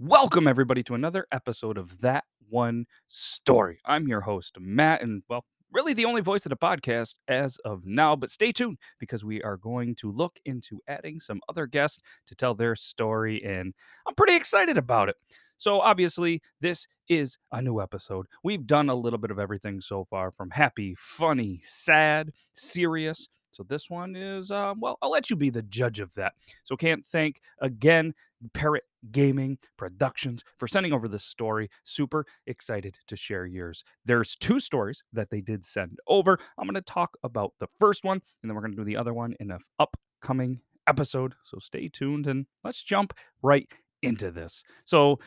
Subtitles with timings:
[0.00, 3.78] Welcome, everybody, to another episode of That One Story.
[3.84, 7.86] I'm your host, Matt, and well, really the only voice of the podcast as of
[7.86, 8.16] now.
[8.16, 12.34] But stay tuned because we are going to look into adding some other guests to
[12.34, 13.72] tell their story, and
[14.08, 15.16] I'm pretty excited about it.
[15.58, 18.26] So, obviously, this is a new episode.
[18.42, 23.28] We've done a little bit of everything so far from happy, funny, sad, serious.
[23.54, 26.34] So, this one is, uh, well, I'll let you be the judge of that.
[26.64, 28.14] So, can't thank again
[28.52, 31.70] Parrot Gaming Productions for sending over this story.
[31.84, 33.84] Super excited to share yours.
[34.04, 36.38] There's two stories that they did send over.
[36.58, 38.96] I'm going to talk about the first one, and then we're going to do the
[38.96, 41.34] other one in an upcoming episode.
[41.44, 43.68] So stay tuned and let's jump right
[44.02, 44.62] into this.
[44.84, 45.18] So,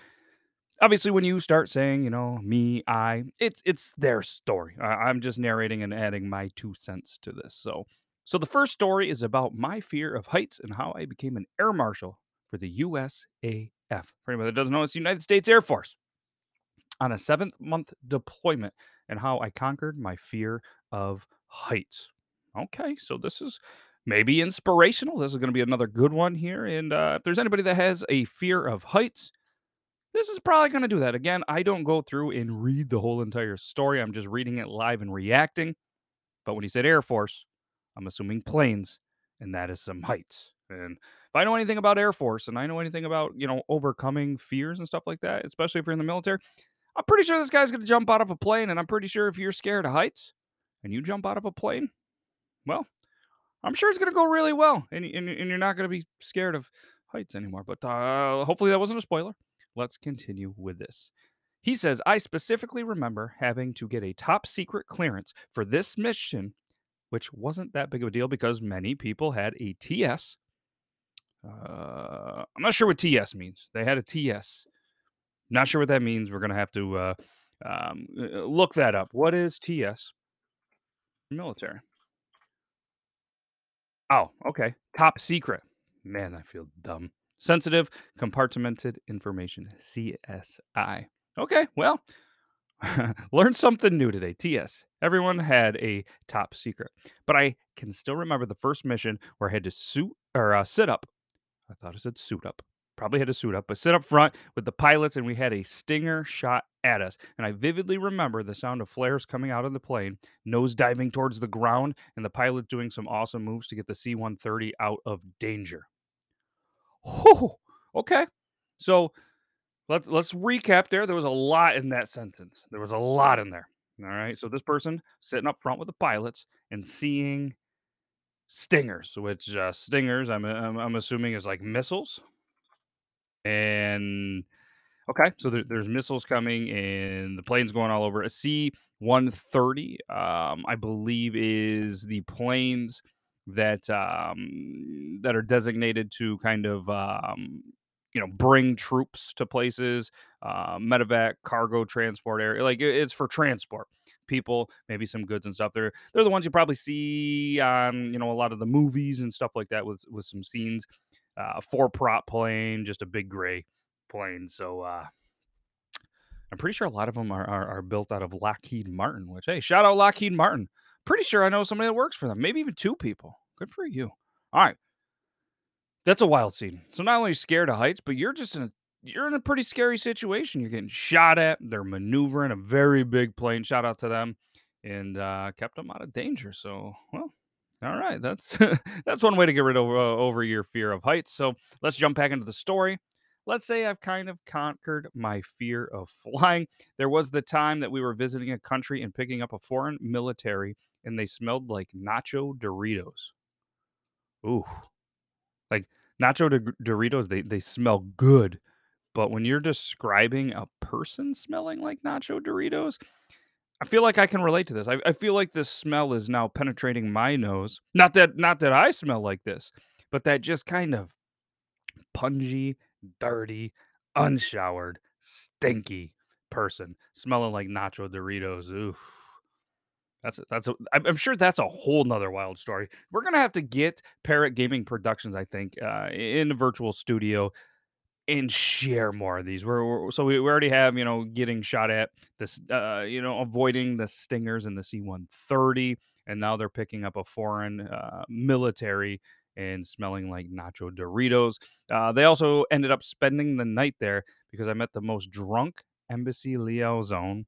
[0.81, 5.21] obviously when you start saying you know me i it's it's their story I, i'm
[5.21, 7.85] just narrating and adding my two cents to this so
[8.27, 11.45] so the first story is about my fear of heights and how i became an
[11.59, 12.19] air marshal
[12.51, 13.29] for the usaf
[14.23, 15.95] for anybody that doesn't know it's the united states air force
[16.99, 18.73] on a seventh month deployment
[19.09, 20.61] and how i conquered my fear
[20.91, 22.07] of heights
[22.59, 23.59] okay so this is
[24.05, 27.39] maybe inspirational this is going to be another good one here and uh, if there's
[27.39, 29.31] anybody that has a fear of heights
[30.13, 31.13] this is probably going to do that.
[31.13, 34.01] Again, I don't go through and read the whole entire story.
[34.01, 35.75] I'm just reading it live and reacting.
[36.43, 37.45] But when he said Air Force,
[37.97, 38.99] I'm assuming planes,
[39.39, 40.51] and that is some heights.
[40.69, 43.63] And if I know anything about Air Force and I know anything about, you know,
[43.69, 46.39] overcoming fears and stuff like that, especially if you're in the military,
[46.95, 48.69] I'm pretty sure this guy's going to jump out of a plane.
[48.69, 50.33] And I'm pretty sure if you're scared of heights
[50.83, 51.89] and you jump out of a plane,
[52.65, 52.85] well,
[53.63, 54.85] I'm sure it's going to go really well.
[54.91, 56.69] And, and, and you're not going to be scared of
[57.07, 57.63] heights anymore.
[57.65, 59.33] But uh, hopefully that wasn't a spoiler.
[59.75, 61.11] Let's continue with this.
[61.61, 66.53] He says, I specifically remember having to get a top secret clearance for this mission,
[67.09, 70.37] which wasn't that big of a deal because many people had a TS.
[71.45, 73.69] Uh, I'm not sure what TS means.
[73.73, 74.67] They had a TS.
[75.49, 76.31] Not sure what that means.
[76.31, 77.13] We're going to have to uh,
[77.65, 79.09] um, uh, look that up.
[79.13, 80.11] What is TS?
[81.31, 81.79] Military.
[84.09, 84.75] Oh, okay.
[84.97, 85.61] Top secret.
[86.03, 87.11] Man, I feel dumb.
[87.37, 91.05] Sensitive Compartmented Information, CSI.
[91.37, 92.01] Okay, well,
[93.31, 94.33] learned something new today.
[94.33, 94.85] TS.
[95.01, 96.91] Everyone had a top secret,
[97.25, 100.63] but I can still remember the first mission where I had to suit or uh,
[100.63, 101.05] sit up.
[101.69, 102.61] I thought I said suit up.
[102.95, 105.53] Probably had to suit up, but sit up front with the pilots, and we had
[105.53, 107.15] a stinger shot at us.
[107.37, 111.11] And I vividly remember the sound of flares coming out of the plane, nose diving
[111.11, 114.73] towards the ground, and the pilot doing some awesome moves to get the C 130
[114.79, 115.83] out of danger.
[117.95, 118.27] Okay.
[118.77, 119.11] So
[119.89, 121.05] let's let's recap there.
[121.05, 122.65] There was a lot in that sentence.
[122.71, 123.69] There was a lot in there.
[124.01, 124.37] All right.
[124.37, 127.55] So this person sitting up front with the pilots and seeing
[128.47, 132.19] stingers, which uh, stingers I'm, I'm I'm assuming is like missiles.
[133.45, 134.43] And
[135.09, 138.23] okay, so there, there's missiles coming and the plane's going all over.
[138.23, 143.01] A C 130, um, I believe, is the planes
[143.47, 147.63] that um, that are designated to kind of um,
[148.13, 152.63] you know bring troops to places, uh, medevac, cargo transport area.
[152.63, 153.87] Like it's for transport
[154.27, 155.73] people, maybe some goods and stuff.
[155.73, 159.21] They're they're the ones you probably see on you know a lot of the movies
[159.21, 160.85] and stuff like that with with some scenes.
[161.35, 163.63] Uh, four prop plane, just a big gray
[164.09, 164.49] plane.
[164.49, 165.05] So uh,
[166.51, 169.27] I'm pretty sure a lot of them are, are are built out of Lockheed Martin.
[169.27, 170.69] Which hey, shout out Lockheed Martin.
[171.05, 172.41] Pretty sure I know somebody that works for them.
[172.41, 173.37] Maybe even two people.
[173.57, 174.11] Good for you.
[174.51, 174.75] All right.
[176.07, 176.79] That's a wild scene.
[176.93, 178.71] So not only scared of heights, but you're just in a
[179.03, 180.61] you're in a pretty scary situation.
[180.61, 181.57] You're getting shot at.
[181.59, 183.63] They're maneuvering a very big plane.
[183.63, 184.37] Shout out to them,
[184.85, 186.53] and uh, kept them out of danger.
[186.53, 187.33] So well,
[187.83, 188.21] all right.
[188.21, 188.57] That's
[189.05, 191.33] that's one way to get rid of uh, over your fear of heights.
[191.33, 192.97] So let's jump back into the story.
[193.45, 196.67] Let's say I've kind of conquered my fear of flying.
[196.97, 199.97] There was the time that we were visiting a country and picking up a foreign
[199.99, 203.31] military, and they smelled like nacho Doritos.
[204.45, 204.63] Ooh,
[205.71, 205.85] like
[206.21, 208.59] nacho Dor- Doritos, they they smell good,
[209.13, 212.97] but when you're describing a person smelling like nacho Doritos,
[213.81, 214.87] I feel like I can relate to this.
[214.87, 217.79] I, I feel like this smell is now penetrating my nose.
[217.93, 219.71] Not that not that I smell like this,
[220.11, 221.13] but that just kind of
[222.15, 222.75] pungy,
[223.19, 223.73] dirty,
[224.15, 226.13] unshowered, stinky
[226.49, 228.69] person smelling like nacho Doritos.
[228.71, 228.97] Oof.
[230.27, 232.89] That's a, that's a, I'm sure that's a whole nother wild story.
[233.13, 237.49] We're gonna have to get Parrot Gaming Productions, I think, uh, in a virtual studio
[238.27, 239.63] and share more of these.
[239.63, 242.09] We're, we're so we, we already have you know getting shot at
[242.39, 245.95] this, uh, you know, avoiding the stingers and the C-130,
[246.27, 249.21] and now they're picking up a foreign uh, military
[249.55, 251.55] and smelling like nacho Doritos.
[251.89, 255.81] Uh, they also ended up spending the night there because I met the most drunk
[256.11, 257.45] embassy liaison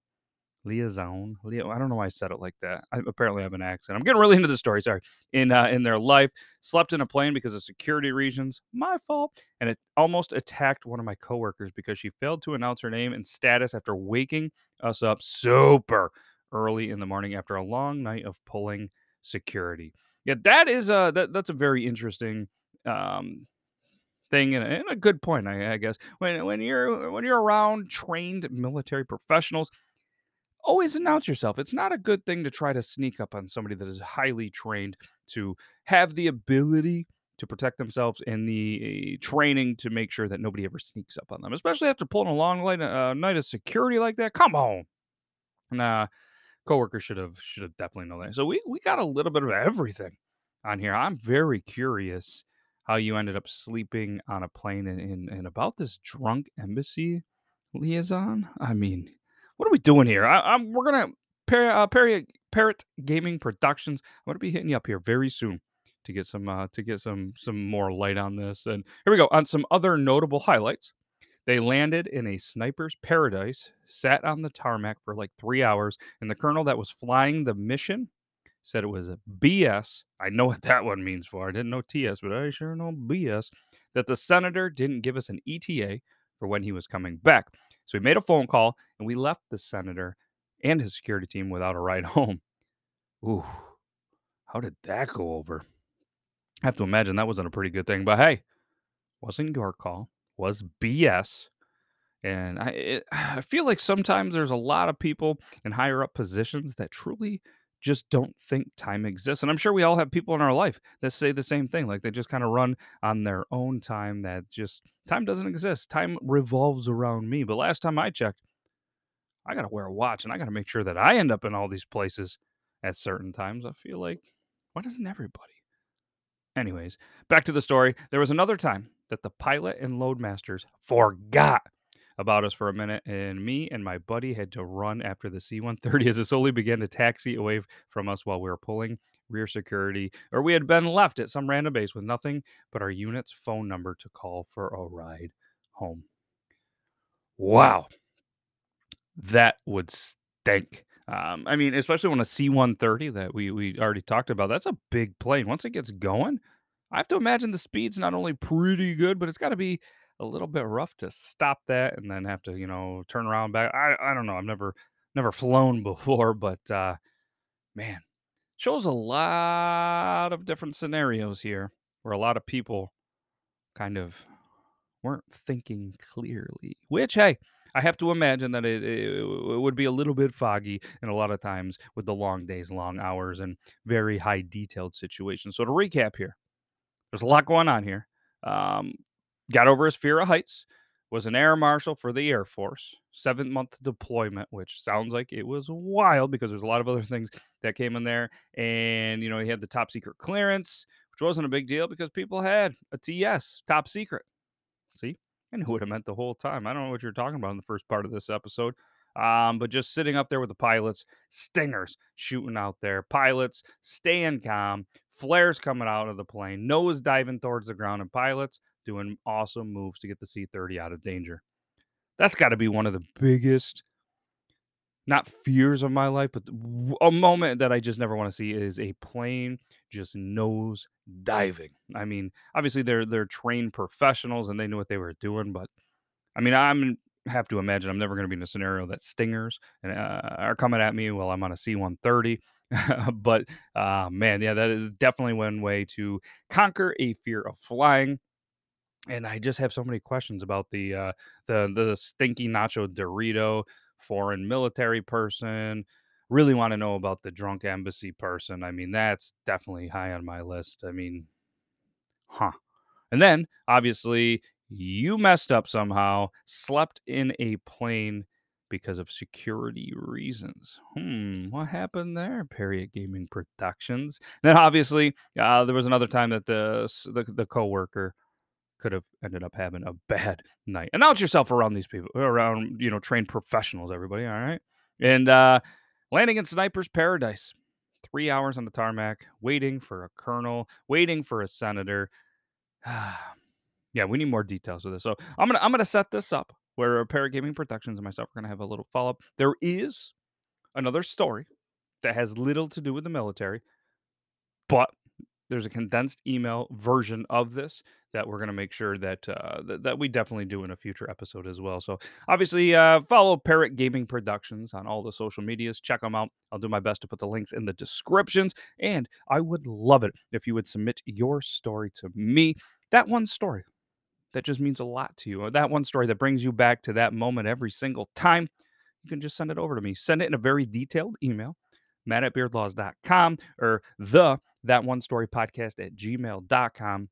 [0.65, 1.35] liaison.
[1.43, 2.83] Leo, I don't know why I said it like that.
[2.91, 3.97] I apparently have an accent.
[3.97, 4.81] I'm getting really into the story.
[4.81, 5.01] Sorry.
[5.33, 8.61] In uh, in their life, slept in a plane because of security reasons.
[8.73, 9.31] My fault.
[9.61, 13.13] And it almost attacked one of my coworkers because she failed to announce her name
[13.13, 14.51] and status after waking
[14.81, 16.11] us up super
[16.51, 18.89] early in the morning after a long night of pulling
[19.21, 19.93] security.
[20.25, 22.47] Yeah, that is a that, that's a very interesting
[22.85, 23.47] um
[24.31, 27.41] thing and a, and a good point I, I guess when when you're when you're
[27.41, 29.71] around trained military professionals
[30.69, 31.57] always announce yourself.
[31.57, 34.51] It's not a good thing to try to sneak up on somebody that is highly
[34.51, 34.95] trained
[35.29, 35.55] to
[35.85, 37.07] have the ability
[37.39, 41.41] to protect themselves and the training to make sure that nobody ever sneaks up on
[41.41, 44.33] them, especially after pulling a long night, uh, night of security like that.
[44.33, 44.83] Come on.
[45.71, 46.05] Nah,
[46.67, 48.35] coworkers should have should have definitely known that.
[48.35, 50.17] So we we got a little bit of everything
[50.63, 50.93] on here.
[50.93, 52.43] I'm very curious
[52.83, 57.23] how you ended up sleeping on a plane and, and, and about this drunk embassy
[57.73, 58.49] liaison.
[58.59, 59.09] I mean,
[59.59, 60.25] what are we doing here?
[60.25, 61.07] I, am we're gonna
[61.45, 62.21] Par- uh, Par-
[62.53, 63.99] Parrot Gaming Productions.
[64.01, 65.59] I'm gonna be hitting you up here very soon
[66.05, 68.67] to get some uh, to get some some more light on this.
[68.67, 70.93] And here we go on some other notable highlights.
[71.45, 76.31] They landed in a sniper's paradise, sat on the tarmac for like three hours, and
[76.31, 78.07] the colonel that was flying the mission
[78.63, 80.03] said it was a BS.
[80.21, 81.49] I know what that one means for.
[81.49, 83.49] I didn't know TS, but I sure know BS.
[83.93, 85.99] That the senator didn't give us an ETA
[86.39, 87.47] for when he was coming back.
[87.85, 90.15] So we made a phone call and we left the senator
[90.63, 92.41] and his security team without a ride home.
[93.25, 93.43] Ooh,
[94.45, 95.65] how did that go over?
[96.63, 98.41] I have to imagine that wasn't a pretty good thing, but hey,
[99.21, 101.47] wasn't your call, was BS.
[102.23, 106.13] And I, it, I feel like sometimes there's a lot of people in higher up
[106.13, 107.41] positions that truly
[107.79, 109.43] just don't think time exists.
[109.43, 111.87] And I'm sure we all have people in our life that say the same thing.
[111.87, 115.89] Like they just kind of run on their own time that just time doesn't exist.
[115.89, 117.43] Time revolves around me.
[117.43, 118.41] But last time I checked,
[119.45, 121.31] I got to wear a watch and I got to make sure that I end
[121.31, 122.37] up in all these places
[122.83, 123.65] at certain times.
[123.65, 124.19] I feel like,
[124.73, 125.53] why doesn't everybody?
[126.55, 126.97] Anyways,
[127.29, 127.95] back to the story.
[128.11, 131.61] There was another time that the pilot and loadmasters forgot
[132.19, 135.39] about us for a minute, and me and my buddy had to run after the
[135.39, 138.99] C 130 as it slowly began to taxi away from us while we were pulling
[139.29, 142.89] rear security, or we had been left at some random base with nothing but our
[142.89, 145.31] unit's phone number to call for a ride
[145.71, 146.03] home.
[147.37, 147.87] Wow.
[149.15, 150.85] That would stink.
[151.07, 154.65] Um, I mean, especially when a C 130 that we, we already talked about, that's
[154.65, 155.47] a big plane.
[155.47, 156.39] Once it gets going,
[156.91, 159.79] I have to imagine the speed's not only pretty good, but it's got to be
[160.19, 163.51] a little bit rough to stop that and then have to, you know, turn around
[163.51, 163.73] back.
[163.73, 164.35] I I don't know.
[164.35, 164.75] I've never
[165.15, 166.95] never flown before, but uh
[167.75, 168.01] man,
[168.57, 171.71] shows a lot of different scenarios here
[172.03, 172.93] where a lot of people
[173.75, 174.15] kind of
[175.03, 176.75] weren't thinking clearly.
[176.89, 177.37] Which hey,
[177.75, 181.11] I have to imagine that it, it, it, would be a little bit foggy and
[181.11, 185.55] a lot of times with the long days, long hours, and very high detailed situations.
[185.55, 186.35] So to recap here,
[187.11, 188.07] there's a lot going on here.
[188.43, 188.93] Um,
[189.51, 190.65] got over his fear of heights,
[191.11, 195.45] was an air marshal for the Air Force, seven month deployment, which sounds like it
[195.45, 197.29] was wild because there's a lot of other things
[197.63, 198.29] that came in there.
[198.55, 202.09] And, you know, he had the top secret clearance, which wasn't a big deal because
[202.09, 204.23] people had a TS, top secret.
[204.97, 205.17] See?
[205.51, 206.67] I knew what it meant the whole time.
[206.67, 208.75] I don't know what you're talking about in the first part of this episode.
[209.15, 214.41] Um, but just sitting up there with the pilots, stingers shooting out there, pilots staying
[214.41, 219.17] calm, flares coming out of the plane, nose diving towards the ground, and pilots doing
[219.25, 221.41] awesome moves to get the C 30 out of danger.
[222.17, 223.83] That's got to be one of the biggest,
[225.07, 226.43] not fears of my life, but
[227.01, 229.59] a moment that I just never want to see is a plane
[229.91, 230.87] just nose
[231.23, 231.71] diving.
[231.95, 235.67] I mean, obviously they're they're trained professionals and they knew what they were doing, but
[236.35, 236.97] I mean, I'm
[237.27, 240.21] have to imagine I'm never going to be in a scenario that stingers and uh,
[240.37, 242.39] are coming at me while I'm on a C-130.
[243.13, 243.45] but
[243.75, 248.19] uh, man, yeah, that is definitely one way to conquer a fear of flying
[249.07, 251.11] and I just have so many questions about the uh,
[251.47, 253.63] the the stinky nacho Dorito
[253.97, 255.85] foreign military person.
[256.29, 258.63] Really want to know about the drunk embassy person.
[258.63, 260.83] I mean, that's definitely high on my list.
[260.87, 261.25] I mean,
[262.27, 262.51] huh.
[263.11, 268.25] And then obviously you messed up somehow, slept in a plane
[268.69, 270.79] because of security reasons.
[270.95, 272.45] Hmm, what happened there?
[272.45, 274.19] Parrot Gaming Productions.
[274.43, 278.13] Then obviously, uh, there was another time that the the, the coworker
[278.79, 280.89] could have ended up having a bad night.
[280.93, 284.25] Announce yourself around these people, around, you know, trained professionals, everybody.
[284.25, 284.61] All right.
[285.01, 285.59] And uh,
[286.11, 287.53] landing in Sniper's Paradise.
[288.11, 292.09] three hours on the tarmac, waiting for a colonel, waiting for a senator.
[293.93, 295.03] yeah, we need more details of this.
[295.03, 298.41] So I'm gonna I'm gonna set this up where Parrot Gaming Productions and myself are
[298.41, 299.17] gonna have a little follow up.
[299.37, 300.13] There is
[300.75, 301.45] another story
[302.03, 303.61] that has little to do with the military,
[304.67, 304.89] but
[305.49, 307.81] there's a condensed email version of this
[308.13, 310.75] that we're going to make sure that, uh, that that we definitely do in a
[310.75, 311.79] future episode as well.
[311.79, 315.79] So obviously, uh, follow Parrot Gaming Productions on all the social medias.
[315.79, 316.29] Check them out.
[316.51, 320.03] I'll do my best to put the links in the descriptions, and I would love
[320.03, 322.55] it if you would submit your story to me.
[322.91, 323.63] That one story
[324.33, 326.81] that just means a lot to you, or that one story that brings you back
[326.83, 328.47] to that moment every single time.
[329.03, 329.95] You can just send it over to me.
[329.95, 331.55] Send it in a very detailed email
[332.05, 337.09] matt at beardlaws.com or the that one story podcast at gmail.com.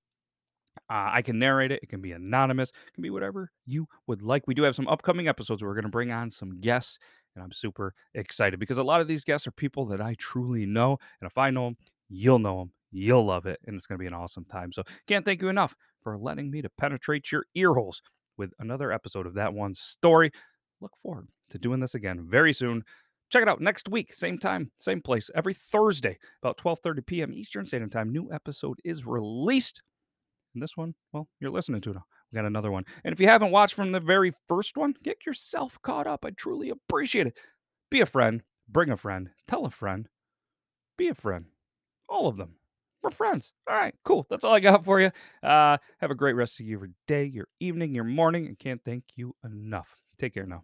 [0.89, 1.81] Uh, I can narrate it.
[1.83, 2.69] It can be anonymous.
[2.69, 4.47] It can be whatever you would like.
[4.47, 6.97] We do have some upcoming episodes where we're going to bring on some guests,
[7.35, 10.65] and I'm super excited because a lot of these guests are people that I truly
[10.65, 10.97] know.
[11.19, 11.77] And if I know them,
[12.09, 12.71] you'll know them.
[12.91, 13.59] You'll love it.
[13.65, 14.71] And it's going to be an awesome time.
[14.71, 18.01] So, can't thank you enough for letting me to penetrate your ear holes
[18.37, 20.31] with another episode of That One Story.
[20.79, 22.83] Look forward to doing this again very soon.
[23.29, 27.33] Check it out next week, same time, same place, every Thursday, about 12:30 p.m.
[27.33, 28.11] Eastern Standard Time.
[28.11, 29.81] New episode is released.
[30.53, 31.97] And this one, well, you're listening to it.
[32.31, 32.85] We got another one.
[33.03, 36.23] And if you haven't watched from the very first one, get yourself caught up.
[36.25, 37.37] I truly appreciate it.
[37.89, 40.07] Be a friend, bring a friend, tell a friend,
[40.97, 41.45] be a friend.
[42.07, 42.55] All of them.
[43.03, 43.53] We're friends.
[43.69, 44.25] All right, cool.
[44.29, 45.11] That's all I got for you.
[45.43, 48.47] Uh, have a great rest of your day, your evening, your morning.
[48.51, 49.89] I can't thank you enough.
[50.17, 50.63] Take care now.